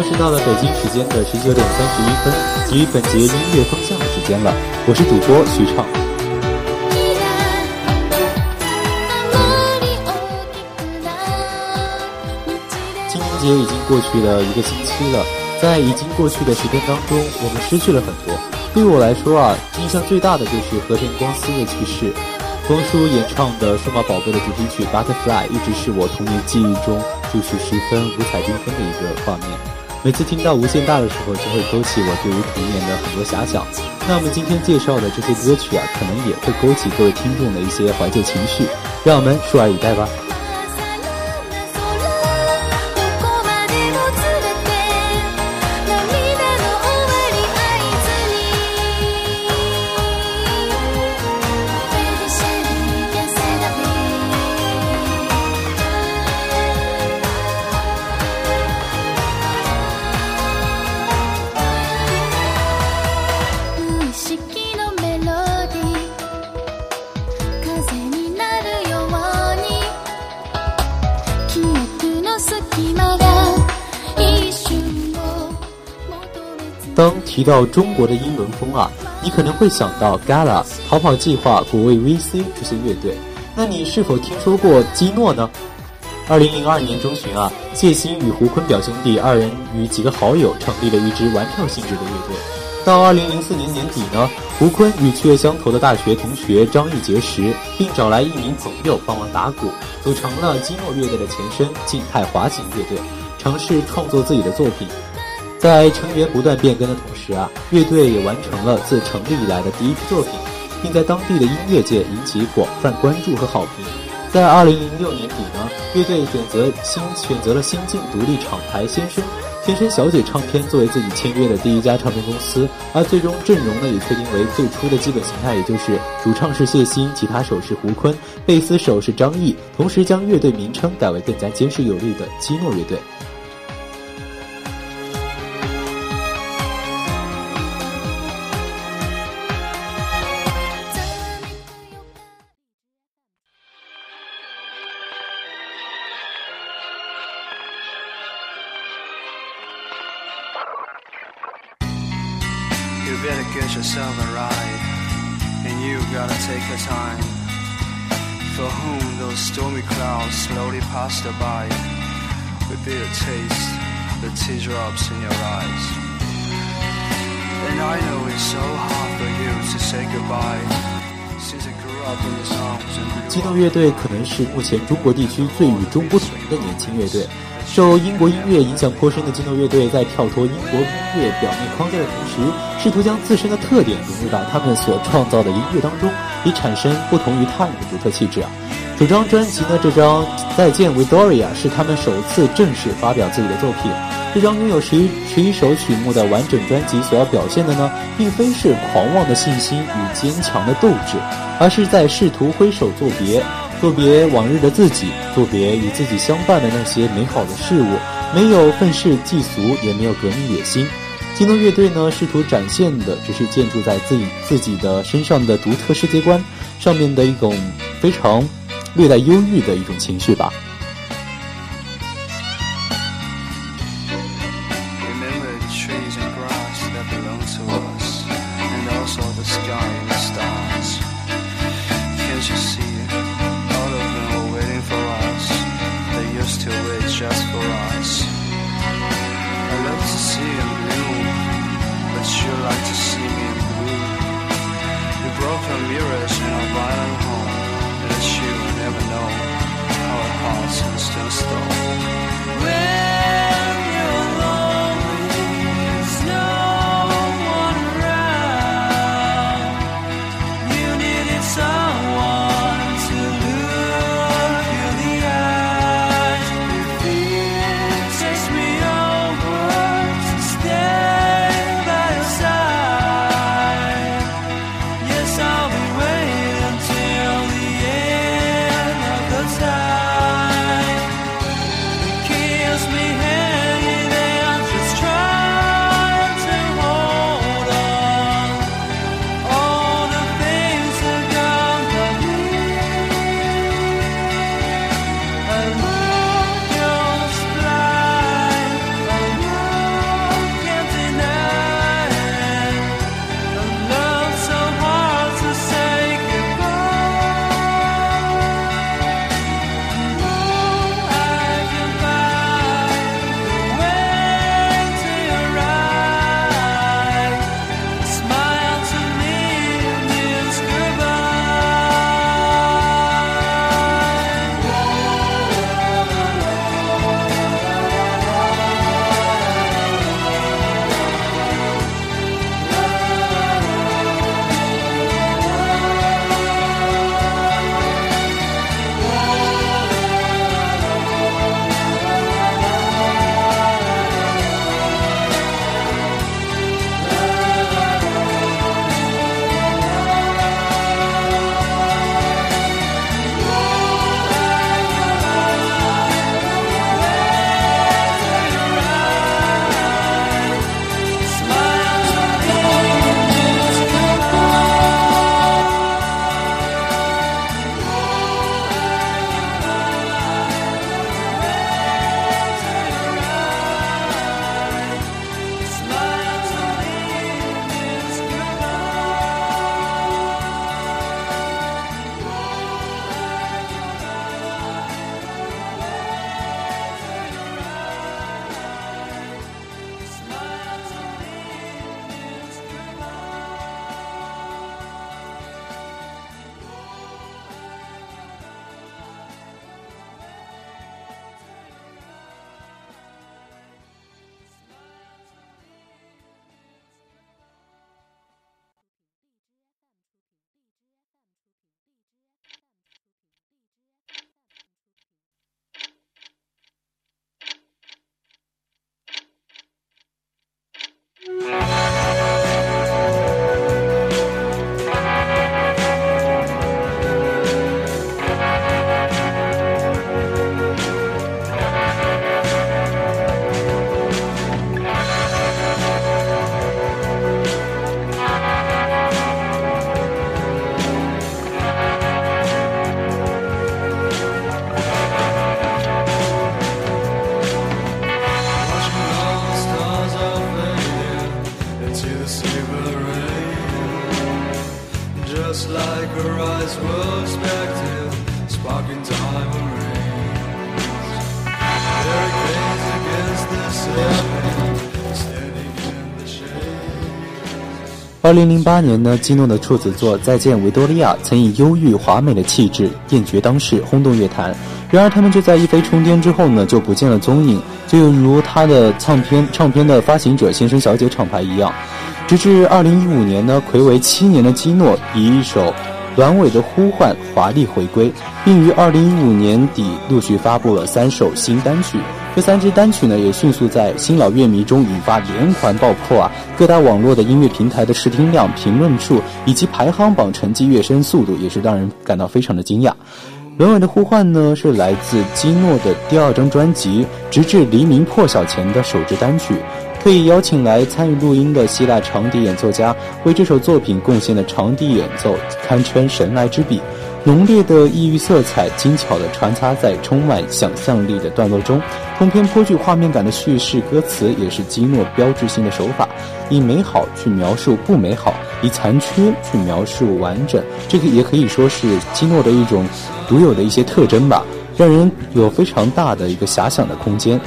[0.00, 2.32] 又是到了北京时间的十九点三十一分，
[2.70, 4.50] 给予本节音乐风向的时间了。
[4.88, 5.84] 我是主播徐畅。
[13.10, 15.22] 清明节已经过去了一个星期了，
[15.60, 18.34] 在已经过去的时间当中，我们失去了很多。
[18.72, 22.10] 对我来说啊，印象最大的就是和田光司的去世。
[22.66, 26.98] 光叔演唱的《数码宝贝》的主题曲《Butterfly》一直是我童年记忆中
[27.34, 29.79] 就是十分五彩缤纷的一个画面。
[30.02, 33.66] 每次听到无限大的时候，就会勾起我对于童年的很多遐想。
[34.08, 38.64] 那我们今天介绍的这些歌曲啊，可能也会勾起各位听众的一些怀旧情绪。
[39.04, 40.08] 让我们拭目以待吧。
[77.30, 78.90] 提到中国的英伦风啊，
[79.22, 83.16] 你可能会想到 Gala、逃跑计划、果味 VC 这些乐队。
[83.54, 85.48] 那你是否听说过基诺呢？
[86.28, 92.36] 二零零二年中旬啊，谢欣与胡坤表兄弟二人与几个好友成立了一支玩票性质的乐队。
[92.84, 94.28] 到二零零四年年底呢，
[94.58, 99.68] 胡坤与趣味相投的大学同学张毅结识，并找来一名朋友帮忙打鼓，
[100.02, 102.98] 组成了基诺乐队的前身静态滑行乐队，
[103.38, 104.88] 尝试创作自己的作品。
[105.60, 110.32] 在成员不断变更的同时啊，乐队也完成了自成立以来的第一批作品，
[110.82, 113.84] 并在当地的音乐界引起广泛关注和好评。
[114.32, 119.22] 在二零零六年底呢，乐队选择新选择了新晋独立厂牌先生
[119.66, 128.16] 先生小姐唱片作为自己签约的第一家唱片公司，而最终阵容呢也确定为最初的基本形态，也就是主唱是谢欣，吉他手是胡坤，
[128.46, 132.96] 贝斯手是张毅，同时将乐队名称改为更加坚实有力的基诺乐队。
[173.28, 177.26] 激动乐队可能是目前中国地区最与众不同的年轻乐队。
[177.66, 180.86] 受英国音乐影响颇深的基诺乐队，在跳脱英国音
[181.16, 186.10] 乐表面框架的同时，试图将自身的特点融入到他们所创造的音乐当中，
[186.44, 188.50] 以产生不同于他人的独特气质啊。
[188.98, 190.24] 首张专辑呢，这张
[190.56, 193.92] 《再见 Victoria》是他们首次正式发表自己的作品。
[194.32, 201.18] 这张拥有十一十一首曲目的完整专辑所要表现的呢，并非是狂妄的信心与坚强的斗志，
[201.58, 203.42] 而是在试图挥手作别。
[203.80, 207.96] 作别往日的自己，作别与自己相伴的那些美好的事物，
[208.34, 210.86] 没有愤世嫉俗，也没有革命野心。
[211.34, 216.44] 京东乐队呢，试图展现的只是建筑在自己自己的身上的独特世界观
[216.78, 217.52] 上面的一种
[218.00, 218.46] 非常
[218.94, 220.52] 略带忧郁的一种情绪吧。
[468.22, 474.54] 二零零八年呢，基诺的处子作《再见维多利亚》曾以忧郁华美的气质艳绝当时，轰动乐坛。
[474.90, 477.58] 然而，他们就在一飞冲天之后呢，就不见了踪影，
[477.88, 481.72] 就如他的唱片唱片的发行者先生小姐厂牌一样。
[482.26, 485.70] 直至二零一五年呢，魁违七年的基诺以一首
[486.14, 488.12] 《短尾的呼唤》华丽回归，
[488.44, 491.96] 并于二零一五年底陆续发布了三首新单曲。
[492.36, 496.30] 这三支单曲呢，也迅速在新老乐迷中引发连环爆破啊！
[496.56, 502.90] 各大网络的音乐平台的试听量、评论数以及排行榜成绩跃升速度，也是让人感到非常的惊讶。
[503.56, 509.56] 《软尾的呼唤》呢，是来自基诺的第二张专辑《直至黎明破晓前》的首支单曲，
[510.02, 512.94] 特意邀请来参与录音的希腊长笛演奏家
[513.24, 515.34] 为这首作品贡献的长笛演奏，
[515.66, 516.80] 堪称神来之笔。
[517.24, 521.80] 浓烈的异域色彩，精巧地穿插在充满想象力的段落中，
[522.18, 526.08] 通篇颇具画面感的叙事歌词也是基诺标志性的手法，
[526.48, 532.86] 以美好去描述不美好，以残缺去描述完整，这个也可以说是基诺的一种
[533.28, 534.42] 独有的一些特征吧，
[534.78, 537.38] 让人有非常大的一个遐想的空间。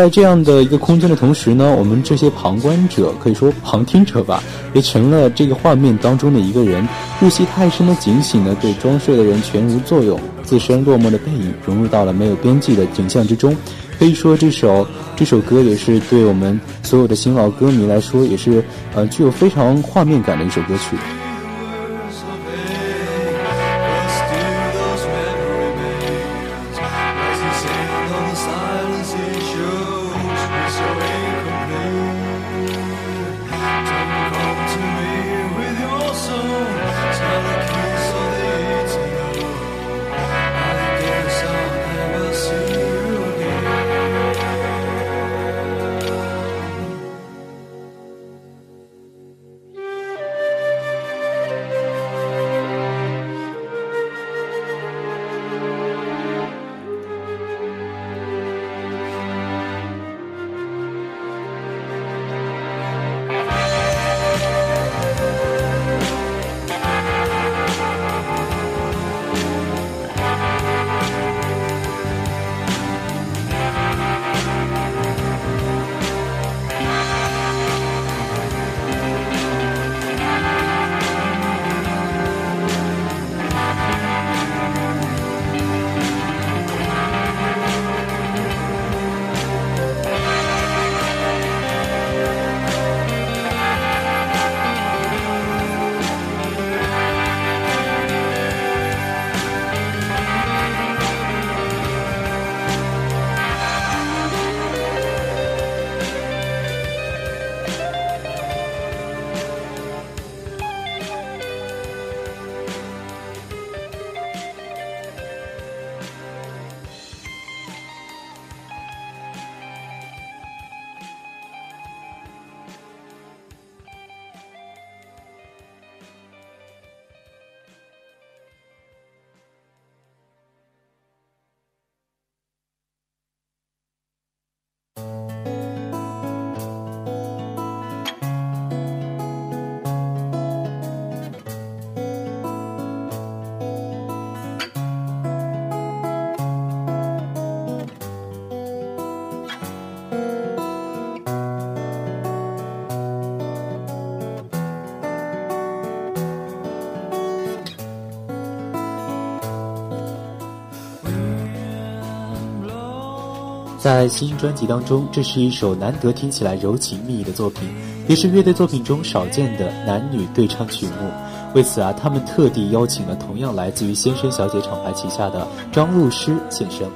[0.00, 4.42] 在这样的一个空间的同时呢，我们这些旁观者可以说旁听者吧，
[4.72, 6.88] 也成了这个画面当中的一个人，
[7.20, 13.54] 入戏太深的警醒呢，对装睡的人全无作用，自身落寞的背影融入到了没有边际的景象之中。
[13.98, 18.64] 可以说，这首这首歌也是对我们所有的新老歌迷来说，也是
[18.94, 20.96] 呃具有非常画面感的一首歌曲。
[163.80, 167.66] 在新专辑当中，这是一首难得听起来柔情蜜意的作品，
[168.06, 171.10] 也是乐队作品中少见的男女对唱曲目。
[171.54, 176.86] 为此啊，他们特地邀请了同样来自于先生小姐厂牌旗下的张露诗先生。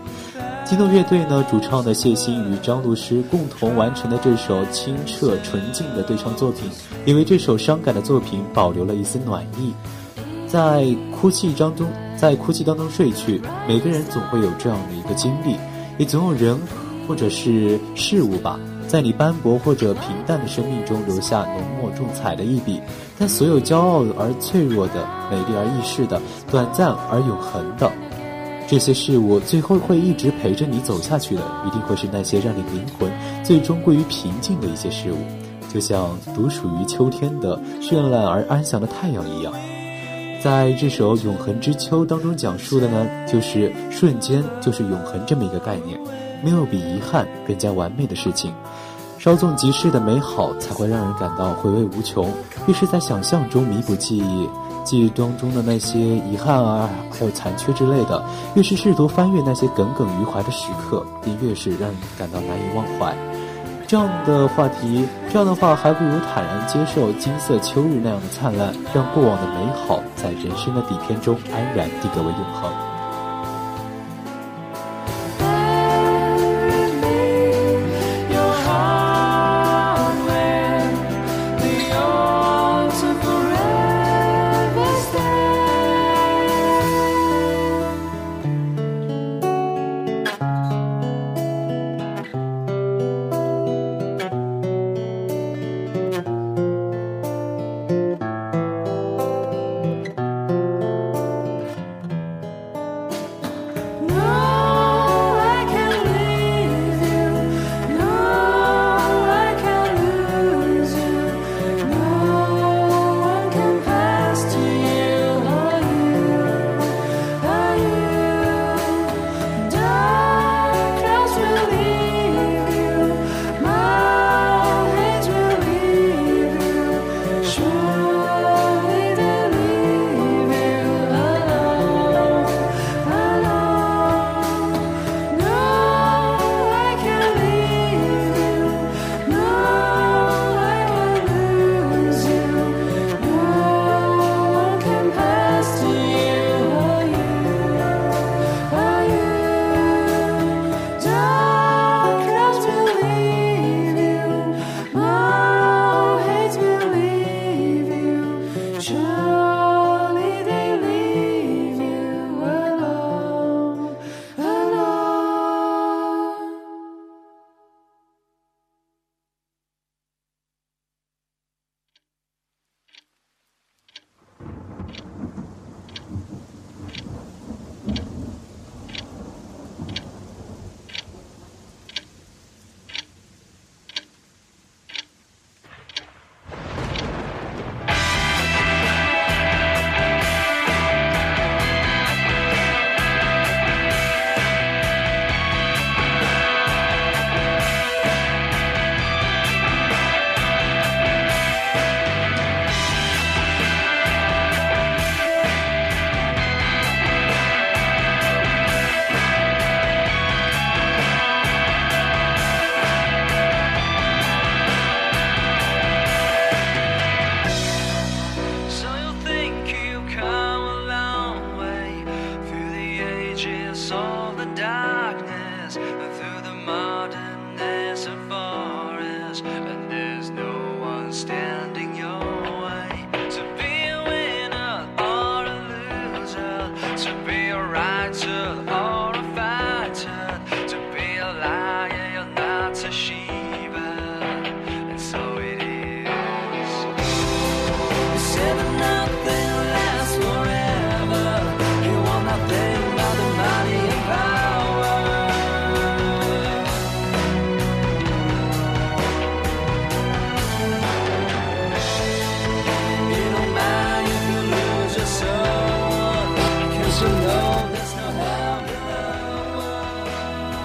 [0.67, 6.71] 激动乐队呢，主唱的谢欣与张露诗共同完成的这首清澈纯净的对唱作品，
[7.07, 9.73] 也为这首伤感的作品保留了一丝暖意。
[10.47, 10.87] 在
[11.19, 15.57] 哭泣当中，在哭泣当中睡去，每个人总会有这样的一个经历。
[15.99, 16.59] 也总有人，
[17.07, 18.59] 或者是事物吧，
[18.89, 22.81] 在你斑驳或者平淡的生命中留下浓墨重彩的一笔。
[23.19, 26.21] 但所有骄傲而脆弱的、美丽而易逝的、
[26.51, 27.91] 短暂而永恒的
[28.67, 33.13] 这些事物，最后会一直陪着你走下去的，一定会是那些让你灵魂
[33.45, 35.17] 最终归于平静的一些事物，
[35.73, 39.53] 就像独属于秋天的绚烂而安详的太阳一样。
[40.45, 45.99] 在这首《永恒之秋》当中讲述的呢，就是瞬间就是永恒这么一个概念，
[46.43, 48.53] 没有比遗憾更加完美的事情。
[49.19, 52.31] 稍纵即逝的美好才会让人感到回味无穷。
[52.67, 54.47] 越是在想象中弥补记忆，
[54.85, 58.23] 记忆当中的那些遗憾啊，还有残缺之类的，
[58.55, 63.17] 越是试图翻阅那些耿耿于怀的时刻，便越是让人感到难以忘怀。
[63.87, 72.94] 这样的话题，这样的话，还不如坦然接受金色秋日那样的灿烂，让过往的美好在人生的底片中安然地格为永恒。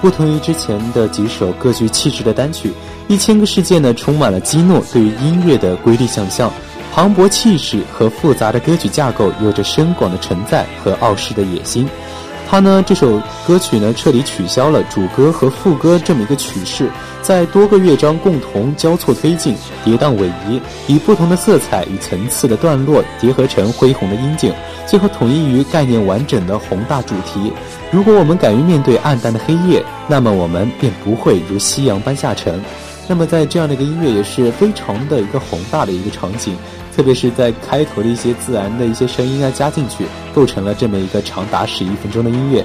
[0.02, 2.70] 不同于之前的几首各具气质的单曲，
[3.08, 6.52] 《一千个世界》呢充满了基诺对于音乐的瑰丽想象，
[6.94, 11.88] 磅礴气势和复杂的歌曲架构有着深广的承载和傲视的野心。
[12.50, 16.90] 他呢这首歌曲呢彻底取消了主歌和副歌这么一个曲式，
[17.22, 24.52] 在多个乐章共同交错推进、跌宕逶迤，以不同的色彩与层次的段落叠合成恢宏的音景，
[24.88, 27.54] 最后统一于概念完整的宏大主题。
[27.92, 32.60] 如果我们敢于面对暗淡的黑夜，那么我们便不会如夕阳般下沉。
[33.08, 36.56] 那么在这样的一个音乐也是非常的一个宏大的一个场景，
[37.00, 40.04] 特别是在开头的一些自然的一些声音啊加进去，
[40.36, 42.62] 构成了这么一个长达十一分钟的音乐。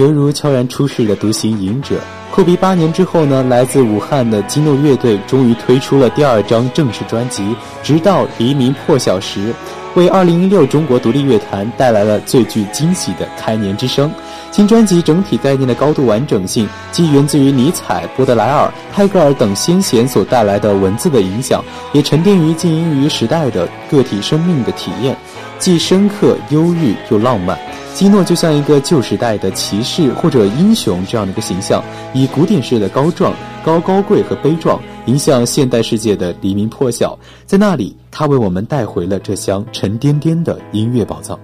[0.00, 2.00] 犹如悄然出世的独行隐者。
[2.32, 7.42] 阔别八年之后呢，来自武汉的基诺乐队终于推出了第二张正式专辑
[7.82, 9.48] 《直到黎明破晓时》，
[9.94, 14.10] 为2016中国独立乐坛带来了最具惊喜的开年之声。
[14.50, 25.14] 新专辑整体概念的高度完整性，既源自于尼采、波德莱尔、泰戈尔等先贤所带来的文字的影响，也沉淀于浸淫于时代的个体生命的体验，
[25.58, 27.58] 既深刻、忧郁又浪漫。
[27.94, 31.82] 基诺就像一个旧时代的骑士或者英雄这样的一个形象，
[32.14, 37.18] 以古典式的高壮、高高贵和悲壮，迎向现代世界的黎明破晓。
[37.44, 41.38] 在那里，他为我们带回了这箱沉甸甸的音乐宝藏。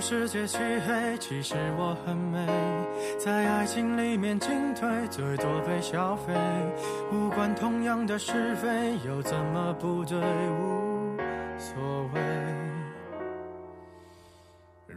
[0.00, 2.46] 世界漆黑，其实我很美，
[3.18, 6.32] 在爱情里面进退，最多被消费。
[7.12, 10.18] 无关同样的是非，又怎么不对？
[10.18, 11.16] 无
[11.58, 12.69] 所谓。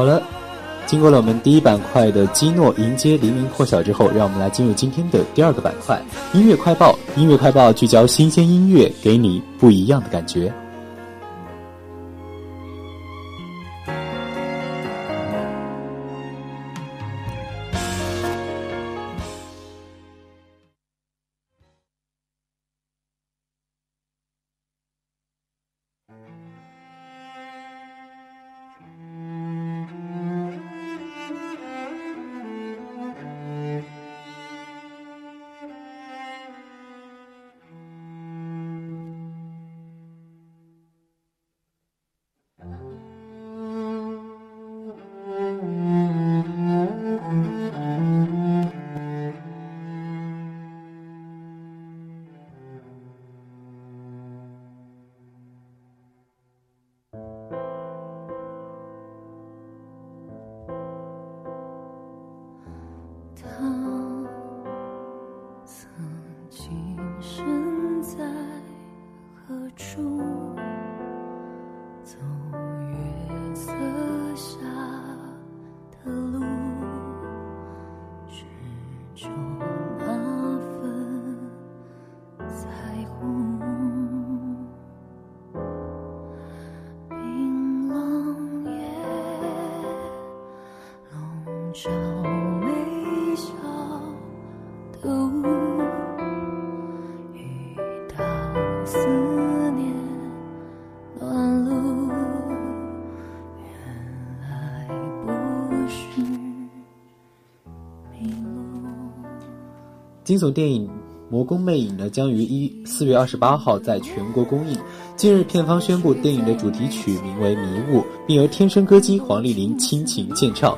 [0.00, 0.22] 好了，
[0.86, 6.00] 经过了我们第一板块的基诺迎接黎明破晓之后，让我们来进入今天的第二个板块——
[6.32, 6.98] 音乐快报。
[7.16, 10.50] 音乐快报聚焦新鲜音乐，给你不一样的感觉。
[110.22, 110.86] 惊悚电影
[111.28, 114.78] 《魔宫魅影》呢，将于一四月二十八号在全国公映。
[115.16, 120.72] 近日，片方宣布电影的主题曲名为《迷雾》，并由天生歌姬黄丽玲倾情献唱。《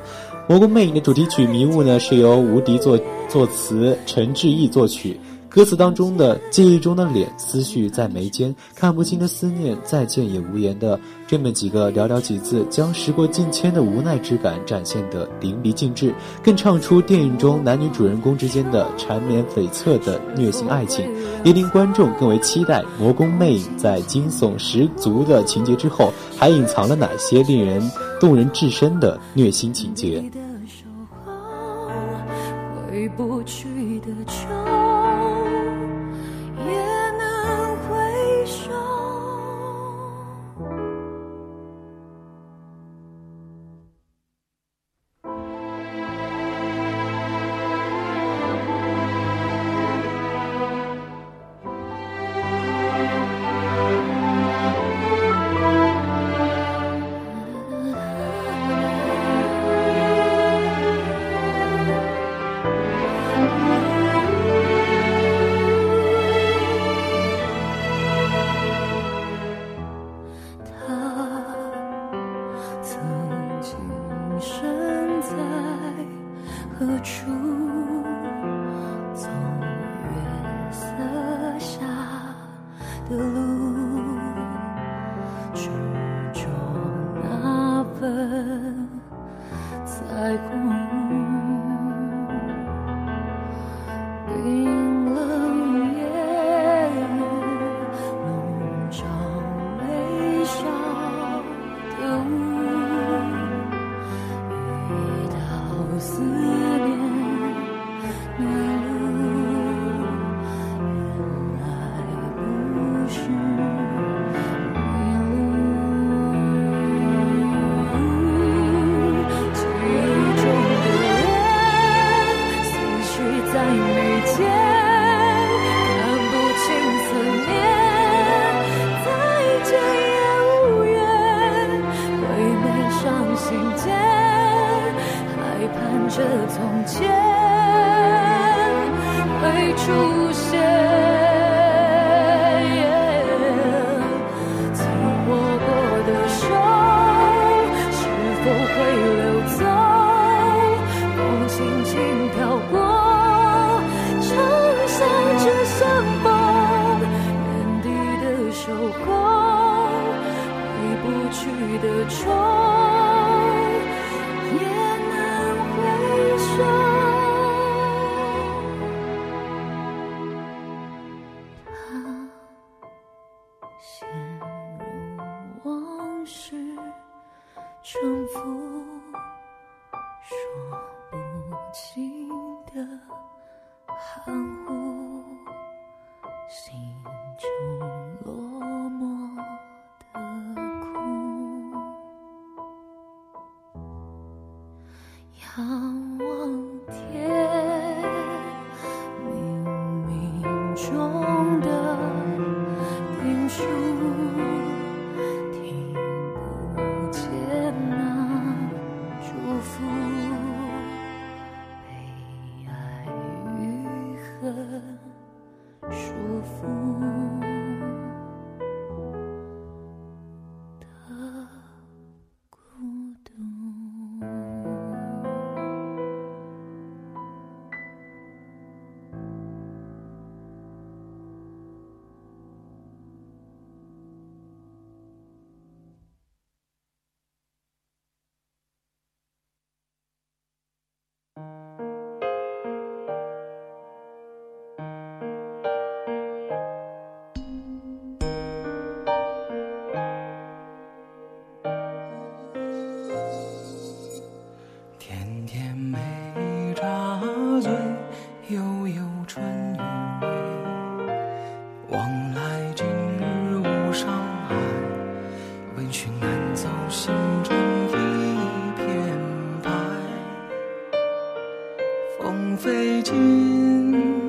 [0.49, 5.19] 魔宫魅影》的主题曲《迷雾》呢，是由吴迪作作词，陈志毅作曲。
[5.49, 21.07] 歌词当中的记忆中的脸，思绪在眉间，看不清的思念，再见也无言的这么几个寥寥几字，将时过境迁的无奈之感展现得淋漓尽致，更唱出电影中男女主人公之间的缠绵悱恻的虐心爱情，
[21.45, 27.79] 也令观众更为期待《魔宫魅影》在惊悚十足的情节之后，还隐藏了哪些令人
[28.23, 30.23] 动人至深的虐心情节。
[32.87, 34.07] 回不去的
[177.93, 178.62] 重复
[272.23, 274.22] 风飞尽。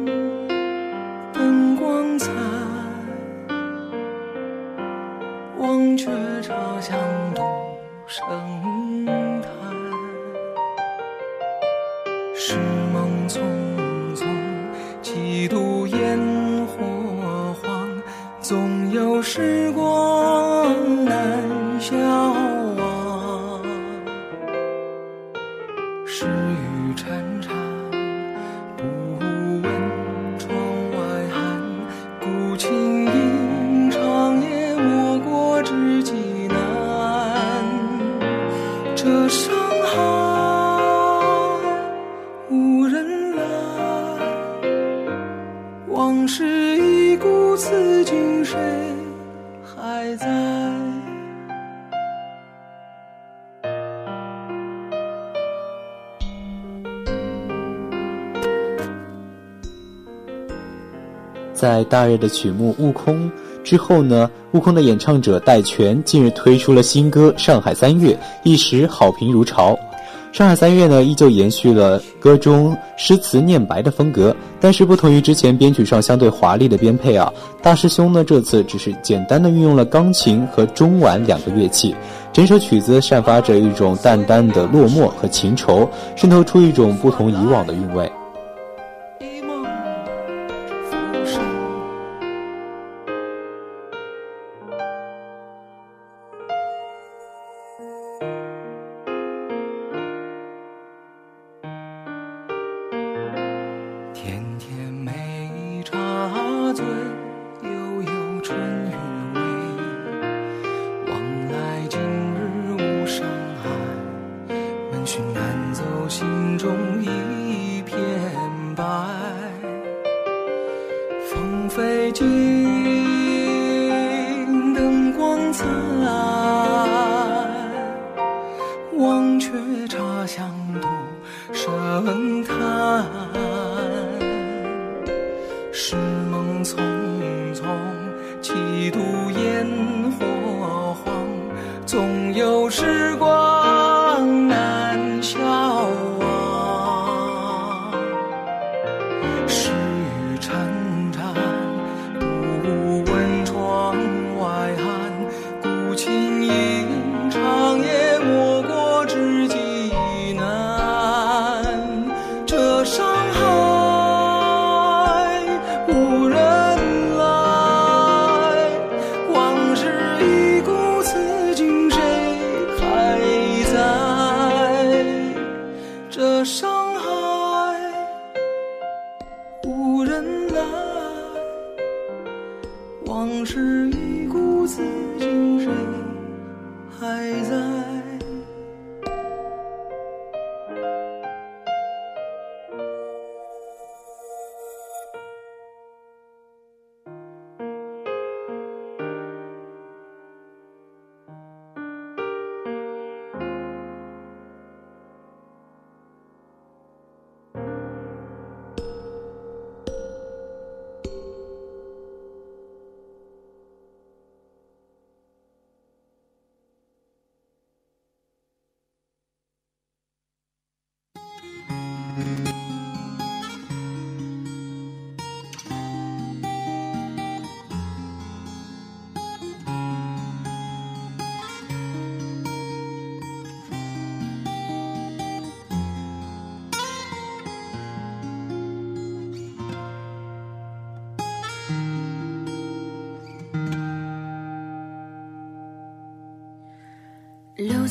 [61.73, 63.15] 在大热的曲目《悟空》
[63.63, 68.13] 之后呢，《悟空》的演唱者戴荃近日推出了新歌《上海三月》，
[68.43, 69.73] 一时好评如潮。
[70.37, 81.95] 《上海三月》呢，依旧延续了歌中诗词念白的风格，但是不同于之前编曲上相对华丽的编配啊，大师兄呢这次只是简单的运用了钢琴和中阮两个乐器，
[82.31, 88.11] 整首曲子散发着一种淡淡的落寞和情愁，渗透出一种不同以往的韵味。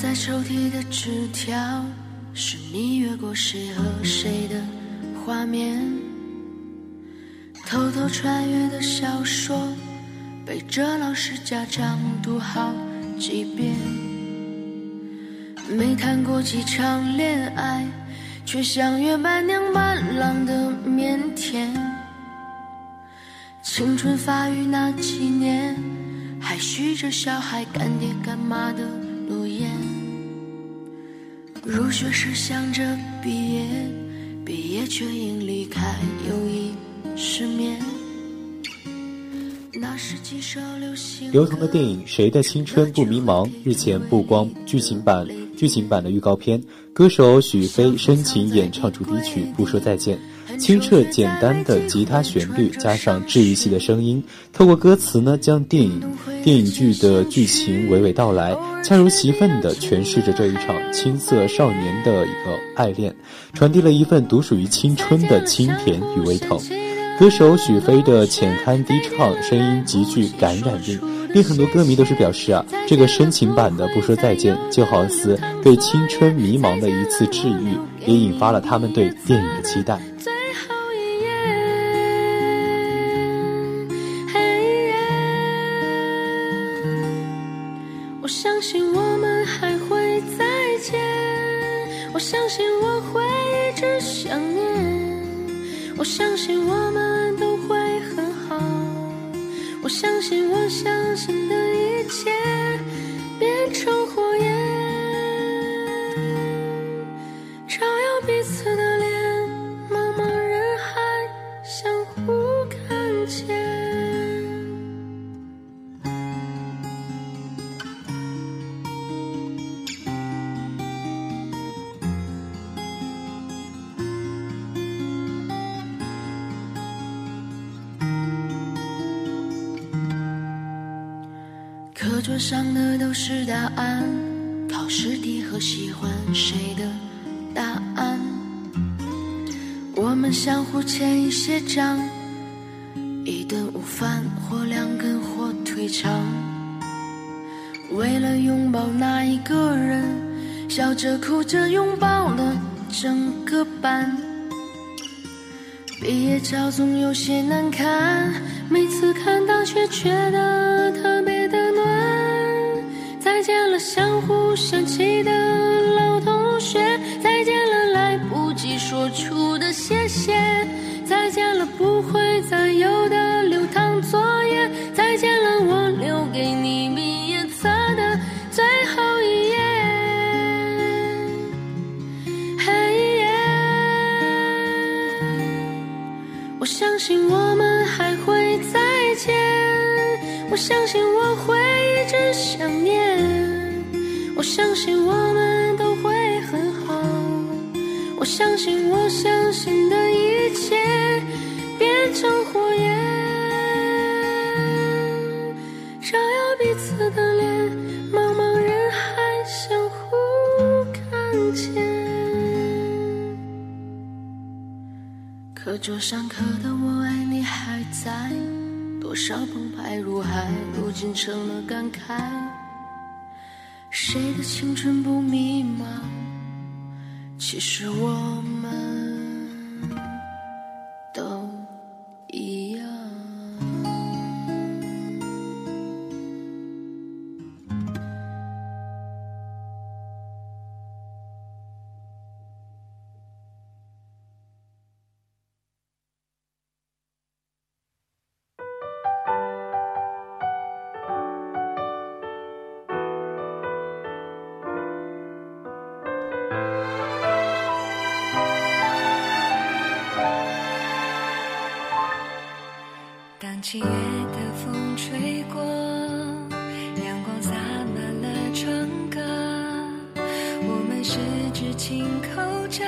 [0.03, 1.57] 在抽屉的纸条，
[2.34, 4.61] 是你越过谁和谁的
[5.24, 5.80] 画面。
[7.64, 9.72] 偷偷穿越的小说，
[10.44, 12.74] 背着老师家长读好
[13.16, 13.76] 几遍。
[15.68, 17.86] 没谈过几场恋爱，
[18.44, 21.68] 却像约伴娘伴郎的腼腆。
[23.62, 25.80] 青春发育那几年，
[26.40, 29.01] 还许着小孩干爹干妈的。
[31.64, 32.82] 入学时想着
[33.22, 33.64] 毕业，
[34.44, 35.94] 毕业却因离开
[36.28, 36.72] 友谊
[37.16, 37.78] 失眠。
[39.72, 41.30] 那是几首流行。
[41.30, 45.24] 刘同的电影《谁的青春不迷茫》日前曝光剧情版。
[45.56, 46.60] 剧情版的预告片，
[46.92, 50.16] 歌手许飞深情演唱主题曲《不说再见》，
[50.62, 56.00] 清澈简单的吉他旋律加上治愈系的声音，透过歌词呢，将电影
[56.44, 63.12] 电影剧的剧情娓娓道来，恰如其分地诠释着这一场青涩少年的一个爱恋，
[63.52, 66.56] 传递了一份独属于青春的清甜与微疼。
[67.18, 70.96] 歌手许飞的浅堪低唱，声音极具感染力。
[71.34, 80.00] 令很多歌迷都是表示啊，这个深情版的《不说再见》就好似对青春迷茫的一次治愈，也引发了他们对电影的期待。
[96.03, 98.61] 我相信我们都会很好，
[99.84, 101.12] 我相信我相。
[101.14, 102.32] 信的一切
[136.03, 136.82] 欢谁的
[137.55, 137.62] 答
[137.94, 138.18] 案。
[139.94, 141.96] 我们相互欠一些账，
[143.24, 146.11] 一顿午饭或两根火腿肠。
[147.92, 150.03] 为了拥抱那一个人，
[150.68, 152.53] 笑着哭着拥抱了
[152.90, 154.11] 整个班。
[156.00, 158.32] 毕业照总有些难看，
[158.68, 161.32] 每次看到却觉得特别。
[163.43, 165.32] 再见了，相互想起的
[165.97, 166.78] 老同学；
[167.20, 170.32] 再见了，来不及说出的谢谢；
[171.05, 178.16] 再见了，不会再有的流淌作业；再见了，我留给你毕业册的
[178.53, 178.64] 最
[178.95, 179.59] 后一页。
[182.64, 183.28] 嘿耶，
[186.61, 188.78] 我相信我们还会再
[189.16, 189.34] 见，
[190.49, 193.01] 我相信我会一直想念。
[194.55, 196.92] 相信我们都会很好，
[198.18, 200.76] 我相信我相信的一切
[201.78, 202.94] 变成火焰，
[206.03, 207.70] 照耀彼此的脸，
[208.12, 209.94] 茫茫人海相互
[210.92, 211.00] 看
[211.55, 211.72] 见。
[215.55, 218.30] 课桌上刻的我爱你还在，
[219.00, 222.20] 多少澎湃如海，如今成了感慨。
[224.05, 225.84] 谁的青春不迷茫？
[227.38, 228.91] 其实我们
[263.72, 265.62] 七月的风吹过，
[267.02, 267.54] 阳光洒
[267.94, 268.70] 满了窗
[269.10, 269.18] 格，
[270.68, 271.16] 我们十
[271.54, 272.84] 指紧扣着，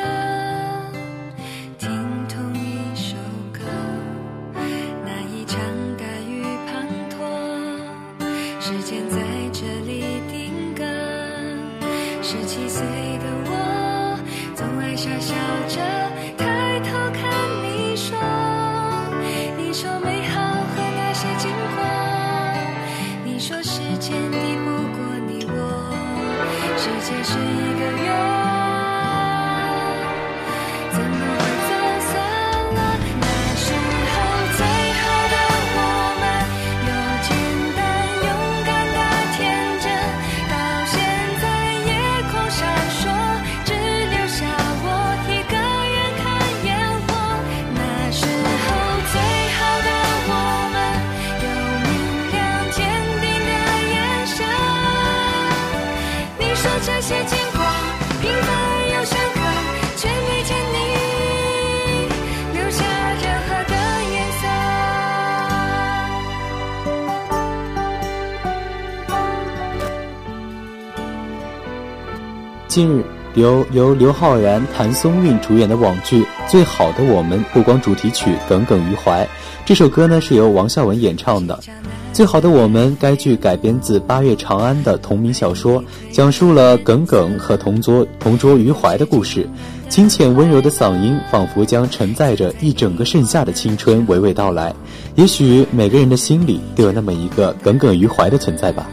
[72.74, 73.04] 近日，
[73.36, 79.24] 由由刘昊然、谭松韵主演的网剧《最好的我们》曝光主题曲《耿耿于怀》。
[79.64, 81.56] 这首歌呢是由王孝文演唱的。
[82.12, 89.48] 《最好的我们》该剧改编自八月长安的同名小说，讲述了耿耿和同桌同桌于怀的故事。
[89.88, 94.74] 清浅温柔的嗓音，仿佛将承载着一整个盛夏的青春娓娓道来。
[95.14, 98.88] 也许每个人的心里都有那么一个耿耿于怀的存在吧。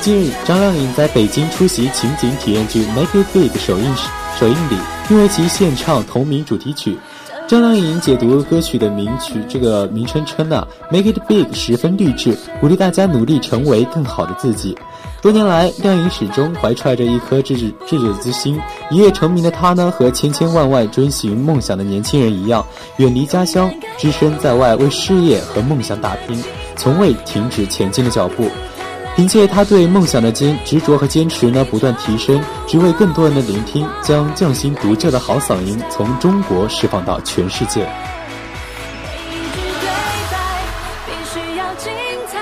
[0.00, 4.76] 近日，张靓颖在北京出席情景体验剧《Make It Big》首映时，首映礼，
[5.08, 6.96] 并为其献唱同名主题曲。
[7.48, 14.76] 张靓颖解读歌曲的名曲这个名称称啊，Make It Big 十分励志，鼓励大家努力成为更好的自己。
[15.20, 18.58] 多年来，靓颖始终怀揣着一颗智智智者之心。
[18.90, 22.64] 一夜成名的她呢，和千千万万追寻梦想的年轻人一样，
[22.98, 26.40] 远离家乡，只身在外为事业和梦想打拼，
[26.76, 28.48] 从未停止前进的脚步。
[29.18, 37.80] 凭借他对梦想的坚执着和坚持呢，不断提升，只为更多人的聆听，将匠心独特的好嗓音从中国释放到全世界。
[37.82, 39.88] 每一句对
[40.30, 40.38] 白
[41.04, 41.92] 必须要精
[42.28, 42.38] 彩，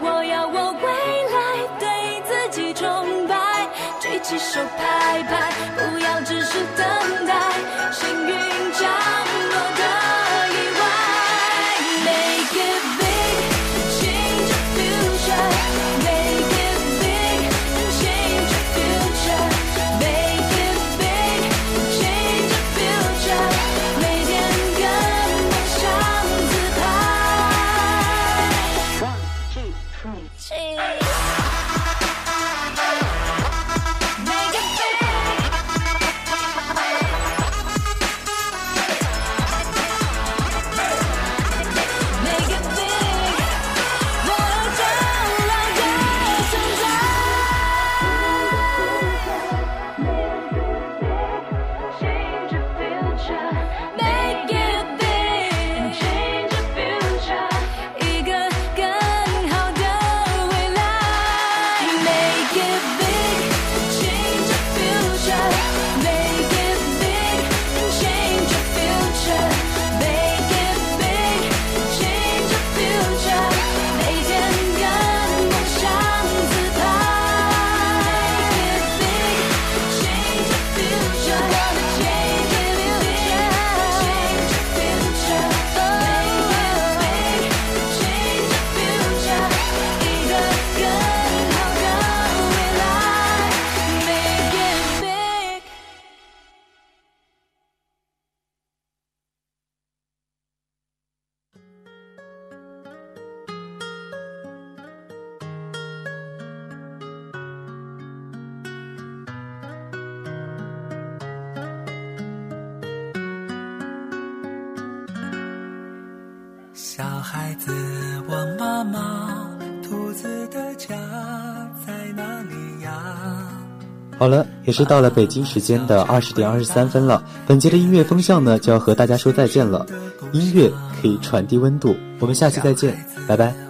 [0.00, 0.86] 我要我未
[1.32, 3.68] 来对自己崇拜，
[4.00, 4.93] 举起手拍，
[124.24, 127.22] 好了，也是到了北京时间的二十点二十三分了。
[127.46, 129.84] 本节的音乐风向呢，就要和大家说再见了。
[130.32, 130.72] 音乐
[131.02, 132.96] 可以传递温度，我们下期再见，
[133.28, 133.63] 拜拜。